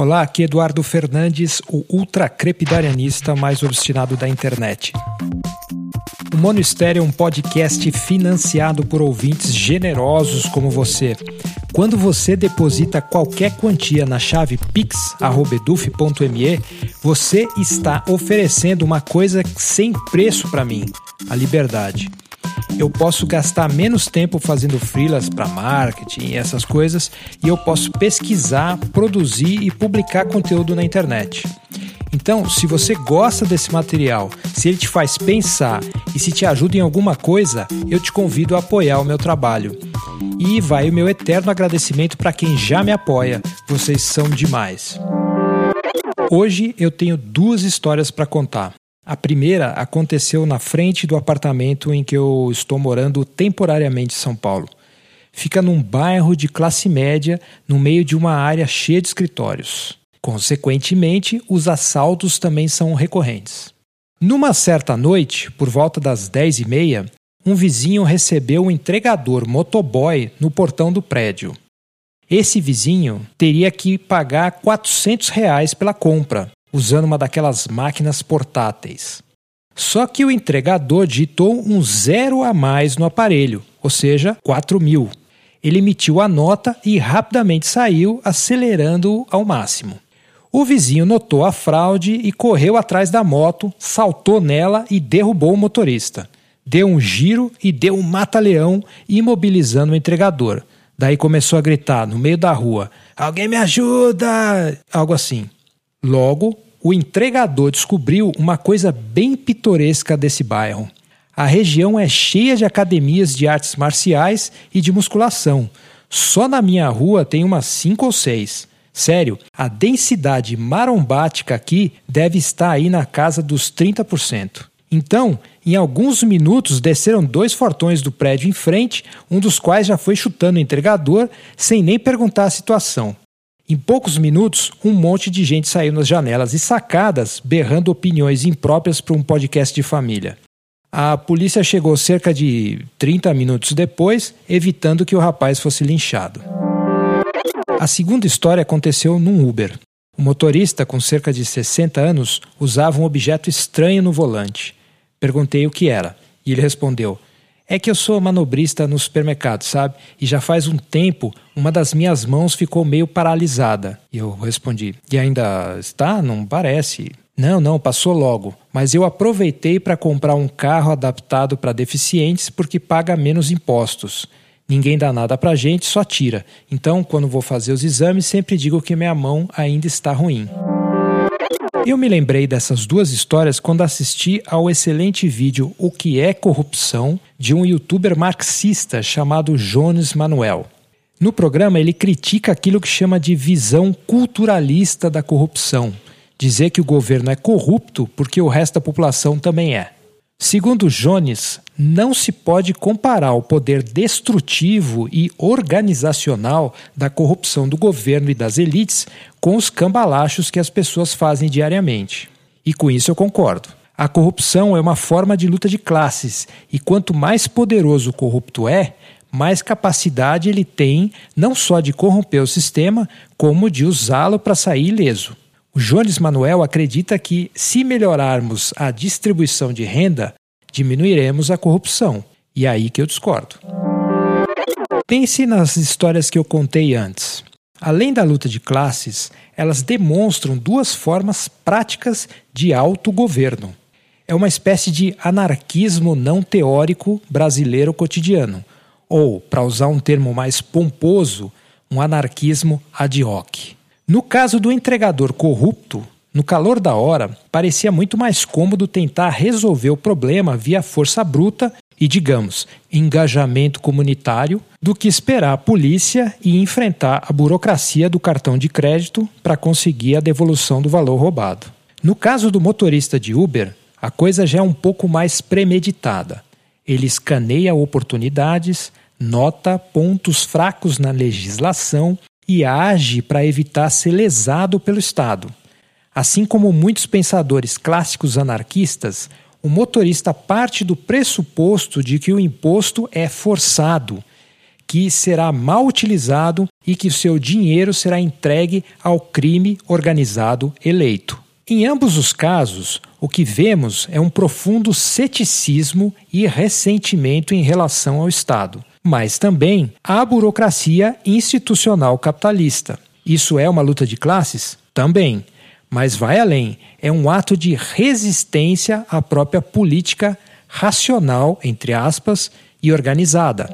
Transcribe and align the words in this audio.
Olá, 0.00 0.22
aqui 0.22 0.44
Eduardo 0.44 0.82
Fernandes, 0.82 1.60
o 1.68 1.84
ultracrepidarianista 1.90 3.36
mais 3.36 3.62
obstinado 3.62 4.16
da 4.16 4.26
internet. 4.26 4.94
O 6.32 6.38
Mono 6.38 6.58
Estéreo 6.58 7.02
é 7.02 7.06
um 7.06 7.12
podcast 7.12 7.92
financiado 7.92 8.82
por 8.86 9.02
ouvintes 9.02 9.54
generosos 9.54 10.46
como 10.46 10.70
você. 10.70 11.14
Quando 11.74 11.98
você 11.98 12.34
deposita 12.34 13.02
qualquer 13.02 13.54
quantia 13.58 14.06
na 14.06 14.18
chave 14.18 14.56
pix@eduf.me, 14.72 16.58
você 17.02 17.46
está 17.58 18.02
oferecendo 18.08 18.86
uma 18.86 19.02
coisa 19.02 19.42
sem 19.58 19.92
preço 20.10 20.50
para 20.50 20.64
mim, 20.64 20.86
a 21.28 21.36
liberdade 21.36 22.10
eu 22.80 22.88
posso 22.88 23.26
gastar 23.26 23.70
menos 23.72 24.06
tempo 24.06 24.38
fazendo 24.38 24.78
freelas 24.78 25.28
para 25.28 25.46
marketing 25.46 26.28
e 26.28 26.36
essas 26.36 26.64
coisas 26.64 27.10
e 27.44 27.48
eu 27.48 27.56
posso 27.56 27.90
pesquisar, 27.92 28.78
produzir 28.92 29.62
e 29.62 29.70
publicar 29.70 30.24
conteúdo 30.26 30.74
na 30.74 30.82
internet. 30.82 31.46
Então, 32.12 32.48
se 32.48 32.66
você 32.66 32.94
gosta 32.94 33.44
desse 33.44 33.72
material, 33.72 34.30
se 34.54 34.68
ele 34.68 34.78
te 34.78 34.88
faz 34.88 35.16
pensar 35.16 35.80
e 36.14 36.18
se 36.18 36.32
te 36.32 36.44
ajuda 36.44 36.76
em 36.76 36.80
alguma 36.80 37.14
coisa, 37.14 37.68
eu 37.88 38.00
te 38.00 38.10
convido 38.10 38.56
a 38.56 38.58
apoiar 38.58 38.98
o 38.98 39.04
meu 39.04 39.16
trabalho. 39.16 39.78
E 40.38 40.60
vai 40.60 40.88
o 40.88 40.92
meu 40.92 41.08
eterno 41.08 41.50
agradecimento 41.50 42.16
para 42.16 42.32
quem 42.32 42.56
já 42.56 42.82
me 42.82 42.90
apoia. 42.90 43.40
Vocês 43.68 44.02
são 44.02 44.28
demais. 44.28 44.98
Hoje 46.30 46.74
eu 46.78 46.90
tenho 46.90 47.16
duas 47.16 47.62
histórias 47.62 48.10
para 48.10 48.26
contar. 48.26 48.79
A 49.10 49.16
primeira 49.16 49.72
aconteceu 49.72 50.46
na 50.46 50.60
frente 50.60 51.04
do 51.04 51.16
apartamento 51.16 51.92
em 51.92 52.04
que 52.04 52.16
eu 52.16 52.48
estou 52.52 52.78
morando 52.78 53.24
temporariamente 53.24 54.14
em 54.14 54.16
São 54.16 54.36
Paulo. 54.36 54.68
Fica 55.32 55.60
num 55.60 55.82
bairro 55.82 56.36
de 56.36 56.46
classe 56.46 56.88
média, 56.88 57.40
no 57.66 57.76
meio 57.76 58.04
de 58.04 58.16
uma 58.16 58.34
área 58.34 58.68
cheia 58.68 59.02
de 59.02 59.08
escritórios. 59.08 59.98
Consequentemente, 60.22 61.42
os 61.48 61.66
assaltos 61.66 62.38
também 62.38 62.68
são 62.68 62.94
recorrentes. 62.94 63.74
Numa 64.20 64.54
certa 64.54 64.96
noite, 64.96 65.50
por 65.50 65.68
volta 65.68 66.00
das 66.00 66.28
dez 66.28 66.60
e 66.60 66.64
meia, 66.64 67.04
um 67.44 67.56
vizinho 67.56 68.04
recebeu 68.04 68.66
um 68.66 68.70
entregador 68.70 69.44
motoboy 69.44 70.30
no 70.38 70.52
portão 70.52 70.92
do 70.92 71.02
prédio. 71.02 71.52
Esse 72.30 72.60
vizinho 72.60 73.26
teria 73.36 73.72
que 73.72 73.98
pagar 73.98 74.52
400 74.52 75.30
reais 75.30 75.74
pela 75.74 75.92
compra, 75.92 76.52
usando 76.72 77.04
uma 77.04 77.18
daquelas 77.18 77.66
máquinas 77.68 78.22
portáteis. 78.22 79.22
Só 79.74 80.06
que 80.06 80.24
o 80.24 80.30
entregador 80.30 81.06
digitou 81.06 81.62
um 81.66 81.82
zero 81.82 82.42
a 82.42 82.52
mais 82.52 82.96
no 82.96 83.04
aparelho, 83.04 83.62
ou 83.82 83.88
seja, 83.88 84.36
4 84.42 84.78
mil. 84.80 85.08
Ele 85.62 85.78
emitiu 85.78 86.20
a 86.20 86.28
nota 86.28 86.76
e 86.84 86.98
rapidamente 86.98 87.66
saiu, 87.66 88.20
acelerando 88.24 89.26
ao 89.30 89.44
máximo. 89.44 89.98
O 90.52 90.64
vizinho 90.64 91.06
notou 91.06 91.44
a 91.44 91.52
fraude 91.52 92.12
e 92.12 92.32
correu 92.32 92.76
atrás 92.76 93.10
da 93.10 93.22
moto, 93.22 93.72
saltou 93.78 94.40
nela 94.40 94.84
e 94.90 94.98
derrubou 94.98 95.54
o 95.54 95.56
motorista. 95.56 96.28
Deu 96.66 96.88
um 96.88 97.00
giro 97.00 97.52
e 97.62 97.70
deu 97.70 97.94
um 97.94 98.02
mata-leão, 98.02 98.82
imobilizando 99.08 99.92
o 99.92 99.96
entregador. 99.96 100.62
Daí 100.98 101.16
começou 101.16 101.58
a 101.58 101.62
gritar 101.62 102.06
no 102.06 102.18
meio 102.18 102.36
da 102.36 102.52
rua: 102.52 102.90
Alguém 103.16 103.48
me 103.48 103.56
ajuda! 103.56 104.78
Algo 104.92 105.14
assim. 105.14 105.48
Logo, 106.02 106.58
o 106.82 106.94
entregador 106.94 107.70
descobriu 107.70 108.32
uma 108.38 108.56
coisa 108.56 108.90
bem 108.90 109.36
pitoresca 109.36 110.16
desse 110.16 110.42
bairro. 110.42 110.90
A 111.36 111.44
região 111.44 111.98
é 111.98 112.08
cheia 112.08 112.56
de 112.56 112.64
academias 112.64 113.36
de 113.36 113.46
artes 113.46 113.76
marciais 113.76 114.50
e 114.74 114.80
de 114.80 114.90
musculação. 114.90 115.68
Só 116.08 116.48
na 116.48 116.62
minha 116.62 116.88
rua 116.88 117.24
tem 117.24 117.44
umas 117.44 117.66
cinco 117.66 118.06
ou 118.06 118.12
seis. 118.12 118.66
Sério, 118.92 119.38
a 119.56 119.68
densidade 119.68 120.56
marombática 120.56 121.54
aqui 121.54 121.92
deve 122.08 122.38
estar 122.38 122.70
aí 122.70 122.88
na 122.88 123.04
casa 123.04 123.42
dos 123.42 123.70
30%. 123.70 124.64
Então, 124.90 125.38
em 125.64 125.76
alguns 125.76 126.22
minutos 126.22 126.80
desceram 126.80 127.22
dois 127.22 127.52
fortões 127.52 128.02
do 128.02 128.10
prédio 128.10 128.48
em 128.48 128.52
frente, 128.52 129.04
um 129.30 129.38
dos 129.38 129.58
quais 129.58 129.86
já 129.86 129.96
foi 129.96 130.16
chutando 130.16 130.58
o 130.58 130.62
entregador 130.62 131.28
sem 131.56 131.82
nem 131.82 131.98
perguntar 131.98 132.44
a 132.44 132.50
situação. 132.50 133.14
Em 133.70 133.76
poucos 133.76 134.18
minutos, 134.18 134.72
um 134.84 134.90
monte 134.90 135.30
de 135.30 135.44
gente 135.44 135.68
saiu 135.68 135.92
nas 135.92 136.08
janelas 136.08 136.52
e 136.52 136.58
sacadas, 136.58 137.40
berrando 137.44 137.92
opiniões 137.92 138.44
impróprias 138.44 139.00
para 139.00 139.14
um 139.14 139.22
podcast 139.22 139.72
de 139.72 139.80
família. 139.80 140.36
A 140.90 141.16
polícia 141.16 141.62
chegou 141.62 141.96
cerca 141.96 142.34
de 142.34 142.84
30 142.98 143.32
minutos 143.32 143.70
depois, 143.70 144.34
evitando 144.48 145.06
que 145.06 145.14
o 145.14 145.20
rapaz 145.20 145.60
fosse 145.60 145.84
linchado. 145.84 146.42
A 147.78 147.86
segunda 147.86 148.26
história 148.26 148.62
aconteceu 148.62 149.20
num 149.20 149.48
Uber. 149.48 149.78
O 150.18 150.22
motorista, 150.22 150.84
com 150.84 150.98
cerca 150.98 151.32
de 151.32 151.44
60 151.44 152.00
anos, 152.00 152.40
usava 152.58 153.00
um 153.00 153.04
objeto 153.04 153.48
estranho 153.48 154.02
no 154.02 154.10
volante. 154.10 154.74
Perguntei 155.20 155.64
o 155.64 155.70
que 155.70 155.88
era, 155.88 156.16
e 156.44 156.50
ele 156.50 156.60
respondeu: 156.60 157.20
é 157.70 157.78
que 157.78 157.88
eu 157.88 157.94
sou 157.94 158.20
manobrista 158.20 158.88
no 158.88 158.98
supermercado, 158.98 159.62
sabe? 159.62 159.94
E 160.20 160.26
já 160.26 160.40
faz 160.40 160.66
um 160.66 160.76
tempo 160.76 161.32
uma 161.54 161.70
das 161.70 161.94
minhas 161.94 162.24
mãos 162.24 162.54
ficou 162.54 162.84
meio 162.84 163.06
paralisada. 163.06 163.98
E 164.12 164.18
eu 164.18 164.32
respondi: 164.32 164.96
E 165.10 165.16
ainda 165.16 165.76
está? 165.78 166.20
Não 166.20 166.44
parece. 166.44 167.12
Não, 167.36 167.60
não, 167.60 167.78
passou 167.78 168.12
logo. 168.12 168.54
Mas 168.72 168.92
eu 168.92 169.04
aproveitei 169.04 169.78
para 169.78 169.96
comprar 169.96 170.34
um 170.34 170.48
carro 170.48 170.90
adaptado 170.90 171.56
para 171.56 171.72
deficientes 171.72 172.50
porque 172.50 172.80
paga 172.80 173.16
menos 173.16 173.52
impostos. 173.52 174.26
Ninguém 174.68 174.98
dá 174.98 175.12
nada 175.12 175.38
pra 175.38 175.54
gente, 175.54 175.86
só 175.86 176.04
tira. 176.04 176.44
Então, 176.70 177.02
quando 177.02 177.28
vou 177.28 177.42
fazer 177.42 177.72
os 177.72 177.82
exames, 177.82 178.26
sempre 178.26 178.56
digo 178.56 178.82
que 178.82 178.94
minha 178.94 179.14
mão 179.14 179.48
ainda 179.56 179.86
está 179.86 180.12
ruim. 180.12 180.48
Eu 181.86 181.96
me 181.96 182.08
lembrei 182.08 182.46
dessas 182.46 182.84
duas 182.84 183.10
histórias 183.10 183.58
quando 183.58 183.82
assisti 183.82 184.42
ao 184.46 184.68
excelente 184.68 185.26
vídeo 185.26 185.74
O 185.78 185.90
que 185.90 186.20
é 186.20 186.34
corrupção 186.34 187.18
de 187.38 187.54
um 187.54 187.64
youtuber 187.64 188.16
marxista 188.16 189.02
chamado 189.02 189.56
Jones 189.56 190.12
Manuel. 190.12 190.66
No 191.18 191.32
programa, 191.32 191.80
ele 191.80 191.92
critica 191.92 192.52
aquilo 192.52 192.80
que 192.80 192.88
chama 192.88 193.18
de 193.18 193.34
visão 193.34 193.94
culturalista 194.06 195.08
da 195.08 195.22
corrupção, 195.22 195.92
dizer 196.38 196.70
que 196.70 196.80
o 196.80 196.84
governo 196.84 197.30
é 197.30 197.36
corrupto 197.36 198.08
porque 198.14 198.40
o 198.40 198.48
resto 198.48 198.74
da 198.74 198.80
população 198.80 199.38
também 199.38 199.74
é. 199.74 199.92
Segundo 200.42 200.88
Jones, 200.88 201.60
não 201.78 202.14
se 202.14 202.32
pode 202.32 202.72
comparar 202.72 203.34
o 203.34 203.42
poder 203.42 203.82
destrutivo 203.82 205.06
e 205.12 205.30
organizacional 205.36 206.74
da 206.96 207.10
corrupção 207.10 207.68
do 207.68 207.76
governo 207.76 208.30
e 208.30 208.34
das 208.34 208.56
elites 208.56 209.06
com 209.38 209.54
os 209.54 209.68
cambalachos 209.68 210.50
que 210.50 210.58
as 210.58 210.70
pessoas 210.70 211.12
fazem 211.12 211.50
diariamente. 211.50 212.30
E 212.64 212.72
com 212.72 212.90
isso 212.90 213.10
eu 213.10 213.14
concordo. 213.14 213.68
A 213.94 214.08
corrupção 214.08 214.74
é 214.74 214.80
uma 214.80 214.96
forma 214.96 215.36
de 215.36 215.46
luta 215.46 215.68
de 215.68 215.76
classes, 215.76 216.48
e 216.72 216.78
quanto 216.78 217.12
mais 217.12 217.46
poderoso 217.46 218.08
o 218.08 218.14
corrupto 218.14 218.66
é, 218.66 218.94
mais 219.30 219.60
capacidade 219.60 220.48
ele 220.48 220.64
tem 220.64 221.12
não 221.36 221.54
só 221.54 221.80
de 221.80 221.92
corromper 221.92 222.42
o 222.42 222.46
sistema, 222.46 223.06
como 223.36 223.70
de 223.70 223.84
usá-lo 223.84 224.38
para 224.38 224.54
sair 224.54 224.88
ileso. 224.88 225.36
O 225.72 225.78
Jones 225.78 226.18
Manuel 226.18 226.64
acredita 226.64 227.16
que, 227.16 227.48
se 227.54 227.84
melhorarmos 227.84 228.74
a 228.76 228.90
distribuição 228.90 229.72
de 229.72 229.84
renda, 229.84 230.34
diminuiremos 230.72 231.48
a 231.48 231.56
corrupção. 231.56 232.24
E 232.56 232.66
é 232.66 232.68
aí 232.68 232.90
que 232.90 233.00
eu 233.00 233.06
discordo. 233.06 233.54
Pense 235.06 235.46
nas 235.46 235.76
histórias 235.76 236.28
que 236.28 236.36
eu 236.36 236.44
contei 236.44 236.96
antes. 236.96 237.44
Além 237.80 238.12
da 238.12 238.24
luta 238.24 238.48
de 238.48 238.58
classes, 238.58 239.30
elas 239.56 239.80
demonstram 239.80 240.58
duas 240.58 240.92
formas 240.92 241.46
práticas 241.46 242.28
de 242.52 242.74
autogoverno. 242.74 243.72
É 244.26 244.34
uma 244.34 244.48
espécie 244.48 244.90
de 244.90 245.14
anarquismo 245.22 246.16
não 246.16 246.42
teórico 246.42 247.22
brasileiro 247.30 247.94
cotidiano, 247.94 248.64
ou, 249.08 249.40
para 249.40 249.62
usar 249.62 249.86
um 249.86 250.00
termo 250.00 250.34
mais 250.34 250.60
pomposo, 250.60 251.50
um 251.90 252.00
anarquismo 252.00 252.82
ad 252.92 253.22
hoc. 253.22 253.79
No 254.10 254.22
caso 254.22 254.58
do 254.58 254.72
entregador 254.72 255.32
corrupto, 255.32 256.04
no 256.34 256.42
calor 256.42 256.80
da 256.80 256.96
hora, 256.96 257.30
parecia 257.52 257.92
muito 257.92 258.18
mais 258.18 258.44
cômodo 258.44 258.88
tentar 258.88 259.28
resolver 259.28 259.90
o 259.90 259.96
problema 259.96 260.56
via 260.56 260.82
força 260.82 261.22
bruta 261.22 261.72
e, 262.00 262.08
digamos, 262.08 262.66
engajamento 262.92 263.78
comunitário, 263.78 264.60
do 264.82 264.96
que 264.96 265.06
esperar 265.06 265.52
a 265.52 265.56
polícia 265.56 266.34
e 266.44 266.60
enfrentar 266.60 267.22
a 267.24 267.32
burocracia 267.32 268.10
do 268.10 268.18
cartão 268.18 268.58
de 268.58 268.68
crédito 268.68 269.28
para 269.44 269.56
conseguir 269.56 270.16
a 270.16 270.20
devolução 270.20 270.82
do 270.82 270.88
valor 270.88 271.14
roubado. 271.14 271.68
No 272.02 272.16
caso 272.16 272.50
do 272.50 272.60
motorista 272.60 273.20
de 273.20 273.32
Uber, 273.32 273.76
a 274.02 274.10
coisa 274.10 274.44
já 274.44 274.58
é 274.58 274.62
um 274.62 274.72
pouco 274.72 275.06
mais 275.06 275.40
premeditada. 275.40 276.42
Ele 276.84 277.06
escaneia 277.06 277.76
oportunidades, 277.76 278.90
nota 279.20 279.78
pontos 279.78 280.42
fracos 280.42 280.98
na 280.98 281.12
legislação 281.12 282.18
e 282.50 282.64
age 282.64 283.22
para 283.22 283.46
evitar 283.46 283.88
ser 283.90 284.10
lesado 284.10 284.80
pelo 284.80 284.98
Estado. 284.98 285.54
Assim 286.12 286.44
como 286.44 286.72
muitos 286.72 287.06
pensadores 287.06 287.78
clássicos 287.78 288.36
anarquistas, 288.36 289.30
o 289.62 289.68
motorista 289.68 290.34
parte 290.34 290.82
do 290.82 290.96
pressuposto 290.96 292.02
de 292.02 292.18
que 292.18 292.32
o 292.32 292.40
imposto 292.40 293.08
é 293.12 293.28
forçado. 293.28 294.22
que 294.84 295.08
será 295.08 295.52
mal 295.52 295.86
utilizado 295.86 296.66
e 296.84 296.96
que 296.96 297.06
o 297.06 297.12
seu 297.12 297.38
dinheiro 297.38 297.94
será 297.94 298.18
entregue 298.18 298.84
ao 299.00 299.20
crime 299.20 299.78
organizado 299.86 300.74
eleito. 300.84 301.40
Em 301.68 301.86
ambos 301.86 302.18
os 302.18 302.32
casos, 302.32 303.00
o 303.20 303.28
que 303.28 303.44
vemos 303.44 304.08
é 304.10 304.20
um 304.20 304.28
profundo 304.28 304.92
ceticismo 304.92 306.12
e 306.32 306.44
ressentimento 306.44 307.54
em 307.54 307.62
relação 307.62 308.20
ao 308.20 308.28
Estado, 308.28 308.84
mas 309.02 309.38
também 309.38 309.92
a 310.02 310.24
burocracia 310.24 311.16
institucional 311.24 312.18
capitalista. 312.18 312.98
Isso 313.24 313.58
é 313.58 313.68
uma 313.68 313.82
luta 313.82 314.06
de 314.06 314.16
classes? 314.16 314.78
Também. 314.92 315.44
Mas 315.88 316.14
vai 316.14 316.38
além. 316.38 316.78
É 317.00 317.10
um 317.10 317.28
ato 317.28 317.56
de 317.56 317.74
resistência 317.74 319.04
à 319.10 319.20
própria 319.20 319.60
política 319.60 320.38
racional, 320.68 321.58
entre 321.64 321.92
aspas, 321.92 322.50
e 322.82 322.92
organizada. 322.92 323.68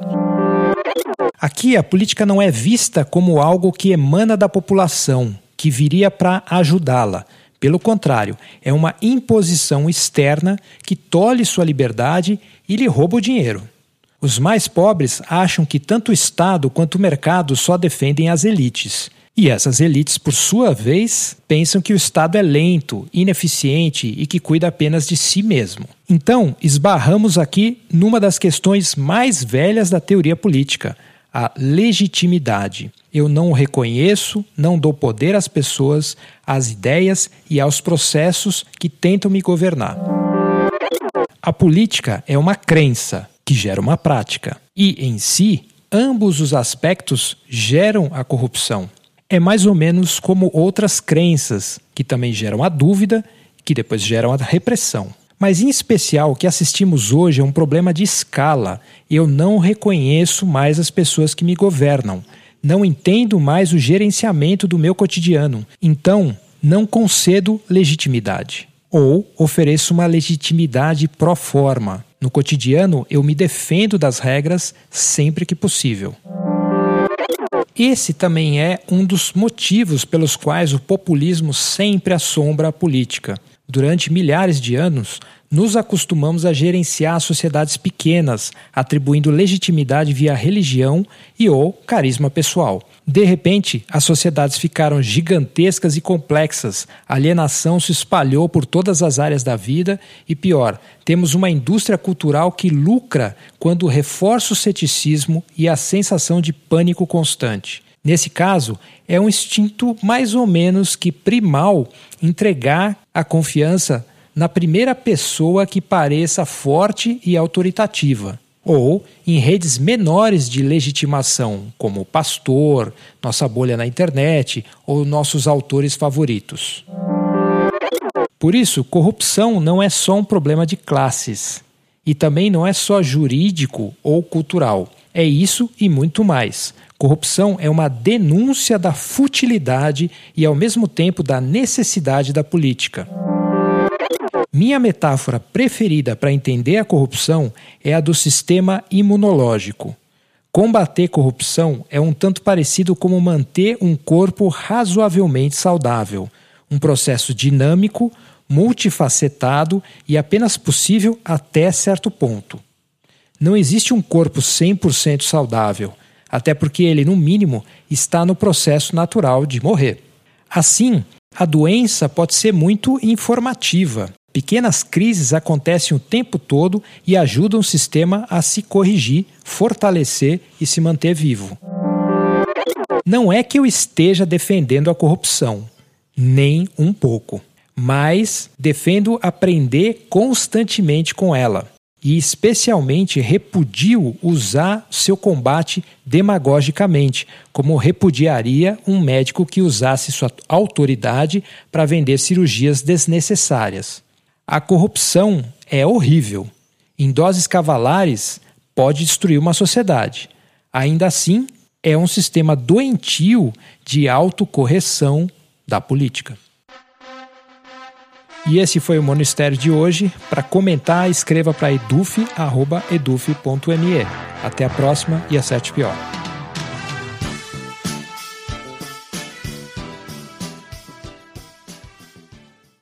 Aqui 1.39 1.77
a 1.77 1.83
política 1.83 2.25
não 2.25 2.41
é 2.41 2.49
vista 2.49 3.05
como 3.05 3.39
algo 3.39 3.71
que 3.71 3.91
emana 3.91 4.35
da 4.35 4.49
população, 4.49 5.37
que 5.55 5.69
viria 5.69 6.09
para 6.09 6.41
ajudá-la, 6.49 7.25
pelo 7.59 7.79
contrário, 7.79 8.37
é 8.61 8.71
uma 8.71 8.93
imposição 9.01 9.89
externa 9.89 10.57
que 10.83 10.95
tolhe 10.95 11.43
sua 11.43 11.65
liberdade 11.65 12.39
e 12.69 12.75
lhe 12.75 12.87
rouba 12.87 13.17
o 13.17 13.21
dinheiro. 13.21 13.67
Os 14.27 14.39
mais 14.39 14.67
pobres 14.67 15.21
acham 15.29 15.63
que 15.63 15.79
tanto 15.79 16.09
o 16.09 16.13
Estado 16.13 16.69
quanto 16.69 16.95
o 16.95 16.99
mercado 16.99 17.55
só 17.55 17.77
defendem 17.77 18.27
as 18.27 18.43
elites. 18.43 19.09
E 19.37 19.49
essas 19.49 19.79
elites, 19.79 20.17
por 20.17 20.33
sua 20.33 20.73
vez, 20.73 21.37
pensam 21.47 21.81
que 21.81 21.93
o 21.93 21.95
Estado 21.95 22.37
é 22.37 22.41
lento, 22.41 23.07
ineficiente 23.13 24.13
e 24.17 24.27
que 24.27 24.37
cuida 24.37 24.67
apenas 24.67 25.07
de 25.07 25.15
si 25.15 25.41
mesmo. 25.41 25.85
Então, 26.09 26.53
esbarramos 26.61 27.37
aqui 27.37 27.81
numa 27.89 28.19
das 28.19 28.37
questões 28.37 28.95
mais 28.95 29.41
velhas 29.41 29.89
da 29.89 30.01
teoria 30.01 30.35
política, 30.35 30.97
a 31.33 31.49
legitimidade. 31.57 32.91
Eu 33.13 33.29
não 33.29 33.53
reconheço, 33.53 34.43
não 34.57 34.77
dou 34.77 34.93
poder 34.93 35.35
às 35.35 35.47
pessoas, 35.47 36.17
às 36.45 36.69
ideias 36.69 37.29
e 37.49 37.61
aos 37.61 37.79
processos 37.79 38.65
que 38.77 38.89
tentam 38.89 39.31
me 39.31 39.39
governar. 39.39 39.97
A 41.41 41.53
política 41.53 42.21
é 42.27 42.37
uma 42.37 42.55
crença 42.55 43.25
que 43.47 43.53
gera 43.53 43.79
uma 43.79 43.95
prática, 43.95 44.57
e 44.75 45.07
em 45.07 45.17
si, 45.17 45.69
ambos 45.89 46.41
os 46.41 46.53
aspectos 46.53 47.37
geram 47.47 48.09
a 48.11 48.21
corrupção. 48.21 48.89
É 49.29 49.39
mais 49.39 49.65
ou 49.65 49.73
menos 49.73 50.19
como 50.19 50.51
outras 50.53 50.99
crenças, 50.99 51.79
que 51.95 52.03
também 52.03 52.33
geram 52.33 52.61
a 52.61 52.67
dúvida, 52.67 53.23
que 53.63 53.73
depois 53.73 54.01
geram 54.01 54.33
a 54.33 54.35
repressão. 54.35 55.13
Mas, 55.39 55.61
em 55.61 55.69
especial, 55.69 56.33
o 56.33 56.35
que 56.35 56.45
assistimos 56.45 57.13
hoje 57.13 57.39
é 57.39 57.43
um 57.43 57.51
problema 57.53 57.93
de 57.93 58.03
escala. 58.03 58.81
Eu 59.09 59.25
não 59.25 59.59
reconheço 59.59 60.45
mais 60.45 60.77
as 60.77 60.89
pessoas 60.89 61.33
que 61.33 61.45
me 61.45 61.55
governam. 61.55 62.21
Não 62.61 62.83
entendo 62.83 63.39
mais 63.39 63.71
o 63.71 63.77
gerenciamento 63.77 64.67
do 64.67 64.77
meu 64.77 64.93
cotidiano. 64.93 65.65
Então, 65.81 66.35
não 66.61 66.85
concedo 66.85 67.61
legitimidade. 67.69 68.67
Ou 68.91 69.25
ofereço 69.37 69.93
uma 69.93 70.05
legitimidade 70.05 71.07
pro 71.07 71.33
forma. 71.33 72.05
No 72.19 72.31
cotidiano, 72.31 73.05
eu 73.09 73.21
me 73.21 73.35
defendo 73.35 73.97
das 73.97 74.17
regras 74.17 74.73
sempre 74.89 75.45
que 75.45 75.53
possível. 75.53 76.15
Esse 77.77 78.11
também 78.11 78.59
é 78.59 78.79
um 78.91 79.05
dos 79.05 79.33
motivos 79.33 80.03
pelos 80.03 80.35
quais 80.35 80.73
o 80.73 80.79
populismo 80.79 81.53
sempre 81.53 82.15
assombra 82.15 82.69
a 82.69 82.73
política. 82.73 83.35
Durante 83.69 84.13
milhares 84.13 84.61
de 84.61 84.75
anos, 84.75 85.19
nos 85.51 85.75
acostumamos 85.75 86.45
a 86.45 86.53
gerenciar 86.53 87.19
sociedades 87.19 87.75
pequenas, 87.75 88.51
atribuindo 88.73 89.29
legitimidade 89.29 90.13
via 90.13 90.33
religião 90.33 91.05
e 91.37 91.49
ou 91.49 91.73
carisma 91.73 92.29
pessoal. 92.29 92.81
De 93.05 93.25
repente, 93.25 93.85
as 93.89 94.05
sociedades 94.05 94.57
ficaram 94.57 95.01
gigantescas 95.01 95.97
e 95.97 96.01
complexas, 96.01 96.87
a 97.07 97.15
alienação 97.15 97.77
se 97.79 97.91
espalhou 97.91 98.47
por 98.47 98.65
todas 98.65 99.03
as 99.03 99.19
áreas 99.19 99.43
da 99.43 99.55
vida 99.55 99.99
e, 100.27 100.35
pior, 100.35 100.79
temos 101.03 101.33
uma 101.33 101.49
indústria 101.49 101.97
cultural 101.97 102.53
que 102.53 102.69
lucra 102.69 103.35
quando 103.59 103.87
reforça 103.87 104.53
o 104.53 104.55
ceticismo 104.55 105.43
e 105.57 105.67
a 105.67 105.75
sensação 105.75 106.39
de 106.39 106.53
pânico 106.53 107.05
constante. 107.05 107.86
Nesse 108.07 108.29
caso, 108.29 108.79
é 109.05 109.19
um 109.19 109.27
instinto 109.27 109.93
mais 110.01 110.33
ou 110.33 110.47
menos 110.47 110.95
que 110.95 111.11
primal 111.11 111.89
entregar 112.23 112.97
a 113.13 113.21
confiança 113.21 114.07
na 114.33 114.47
primeira 114.47 114.95
pessoa 114.95 115.65
que 115.65 115.81
pareça 115.81 116.45
forte 116.45 117.19
e 117.25 117.35
autoritativa, 117.35 118.39
ou 118.63 119.03
em 119.27 119.39
redes 119.39 119.77
menores 119.77 120.49
de 120.49 120.61
legitimação, 120.61 121.65
como 121.77 121.99
o 121.99 122.05
pastor, 122.05 122.93
nossa 123.21 123.45
bolha 123.45 123.75
na 123.75 123.85
internet 123.85 124.63
ou 124.85 125.03
nossos 125.03 125.45
autores 125.45 125.93
favoritos. 125.93 126.85
Por 128.39 128.55
isso, 128.55 128.85
corrupção 128.85 129.59
não 129.59 129.83
é 129.83 129.89
só 129.89 130.15
um 130.15 130.23
problema 130.23 130.65
de 130.65 130.77
classes 130.77 131.61
e 132.05 132.15
também 132.15 132.49
não 132.49 132.65
é 132.65 132.71
só 132.71 133.03
jurídico 133.03 133.93
ou 134.01 134.23
cultural. 134.23 134.87
É 135.17 135.23
isso 135.23 135.67
e 135.81 135.89
muito 135.89 136.23
mais. 136.23 136.75
Corrupção 136.95 137.57
é 137.59 137.67
uma 137.67 137.87
denúncia 137.87 138.77
da 138.77 138.93
futilidade 138.93 140.11
e, 140.35 140.45
ao 140.45 140.53
mesmo 140.53 140.87
tempo, 140.87 141.23
da 141.23 141.41
necessidade 141.41 142.31
da 142.31 142.43
política. 142.43 143.09
Minha 144.53 144.77
metáfora 144.77 145.39
preferida 145.39 146.15
para 146.15 146.31
entender 146.31 146.77
a 146.77 146.85
corrupção 146.85 147.51
é 147.83 147.95
a 147.95 147.99
do 147.99 148.13
sistema 148.13 148.83
imunológico. 148.91 149.95
Combater 150.51 151.07
corrupção 151.07 151.83
é 151.89 151.99
um 151.99 152.13
tanto 152.13 152.43
parecido 152.43 152.95
como 152.95 153.19
manter 153.19 153.75
um 153.81 153.95
corpo 153.95 154.47
razoavelmente 154.49 155.55
saudável, 155.55 156.29
um 156.69 156.77
processo 156.77 157.33
dinâmico, 157.33 158.11
multifacetado 158.47 159.81
e 160.07 160.15
apenas 160.15 160.57
possível 160.57 161.19
até 161.25 161.71
certo 161.71 162.11
ponto. 162.11 162.66
Não 163.39 163.55
existe 163.55 163.93
um 163.93 164.01
corpo 164.01 164.39
100% 164.39 165.21
saudável 165.21 165.93
até 166.29 166.53
porque 166.53 166.83
ele, 166.83 167.05
no 167.05 167.15
mínimo, 167.15 167.63
está 167.89 168.25
no 168.25 168.35
processo 168.35 168.95
natural 168.95 169.45
de 169.45 169.63
morrer. 169.63 170.03
Assim, 170.49 171.03
a 171.35 171.45
doença 171.45 172.09
pode 172.09 172.35
ser 172.35 172.53
muito 172.53 172.99
informativa. 173.01 174.13
Pequenas 174.33 174.83
crises 174.83 175.33
acontecem 175.33 175.95
o 175.95 175.99
tempo 175.99 176.37
todo 176.37 176.83
e 177.05 177.17
ajudam 177.17 177.59
o 177.59 177.63
sistema 177.63 178.25
a 178.29 178.41
se 178.41 178.61
corrigir, 178.61 179.25
fortalecer 179.43 180.41
e 180.59 180.65
se 180.65 180.79
manter 180.79 181.13
vivo. 181.13 181.57
Não 183.05 183.31
é 183.31 183.41
que 183.41 183.57
eu 183.57 183.65
esteja 183.65 184.25
defendendo 184.25 184.89
a 184.89 184.95
corrupção, 184.95 185.67
nem 186.15 186.67
um 186.77 186.91
pouco, 186.91 187.41
mas 187.75 188.49
defendo 188.59 189.17
aprender 189.21 190.07
constantemente 190.09 191.15
com 191.15 191.35
ela 191.35 191.76
e 192.03 192.17
especialmente 192.17 193.19
repudio 193.19 194.15
usar 194.21 194.87
seu 194.91 195.17
combate 195.17 195.83
demagogicamente, 196.05 197.27
como 197.51 197.75
repudiaria 197.75 198.77
um 198.87 198.99
médico 198.99 199.45
que 199.45 199.61
usasse 199.61 200.11
sua 200.11 200.31
autoridade 200.47 201.43
para 201.71 201.85
vender 201.85 202.17
cirurgias 202.19 202.81
desnecessárias. 202.81 204.03
A 204.45 204.61
corrupção 204.61 205.43
é 205.69 205.85
horrível. 205.85 206.47
Em 206.97 207.11
doses 207.11 207.47
cavalares, 207.47 208.39
pode 208.73 209.03
destruir 209.03 209.39
uma 209.39 209.53
sociedade. 209.53 210.29
Ainda 210.71 211.07
assim, 211.07 211.47
é 211.81 211.97
um 211.97 212.07
sistema 212.07 212.55
doentio 212.55 213.51
de 213.83 214.07
autocorreção 214.07 215.29
da 215.67 215.81
política. 215.81 216.37
E 218.49 218.59
esse 218.59 218.79
foi 218.79 218.97
o 218.97 219.03
Monistério 219.03 219.57
de 219.57 219.69
hoje. 219.69 220.11
Para 220.29 220.41
comentar, 220.41 221.09
escreva 221.09 221.53
para 221.53 221.73
eduf.eduf.me. 221.73 222.27
Até 224.43 224.65
a 224.65 224.69
próxima 224.69 225.21
e 225.29 225.37
acerte 225.37 225.73
pior. 225.73 226.16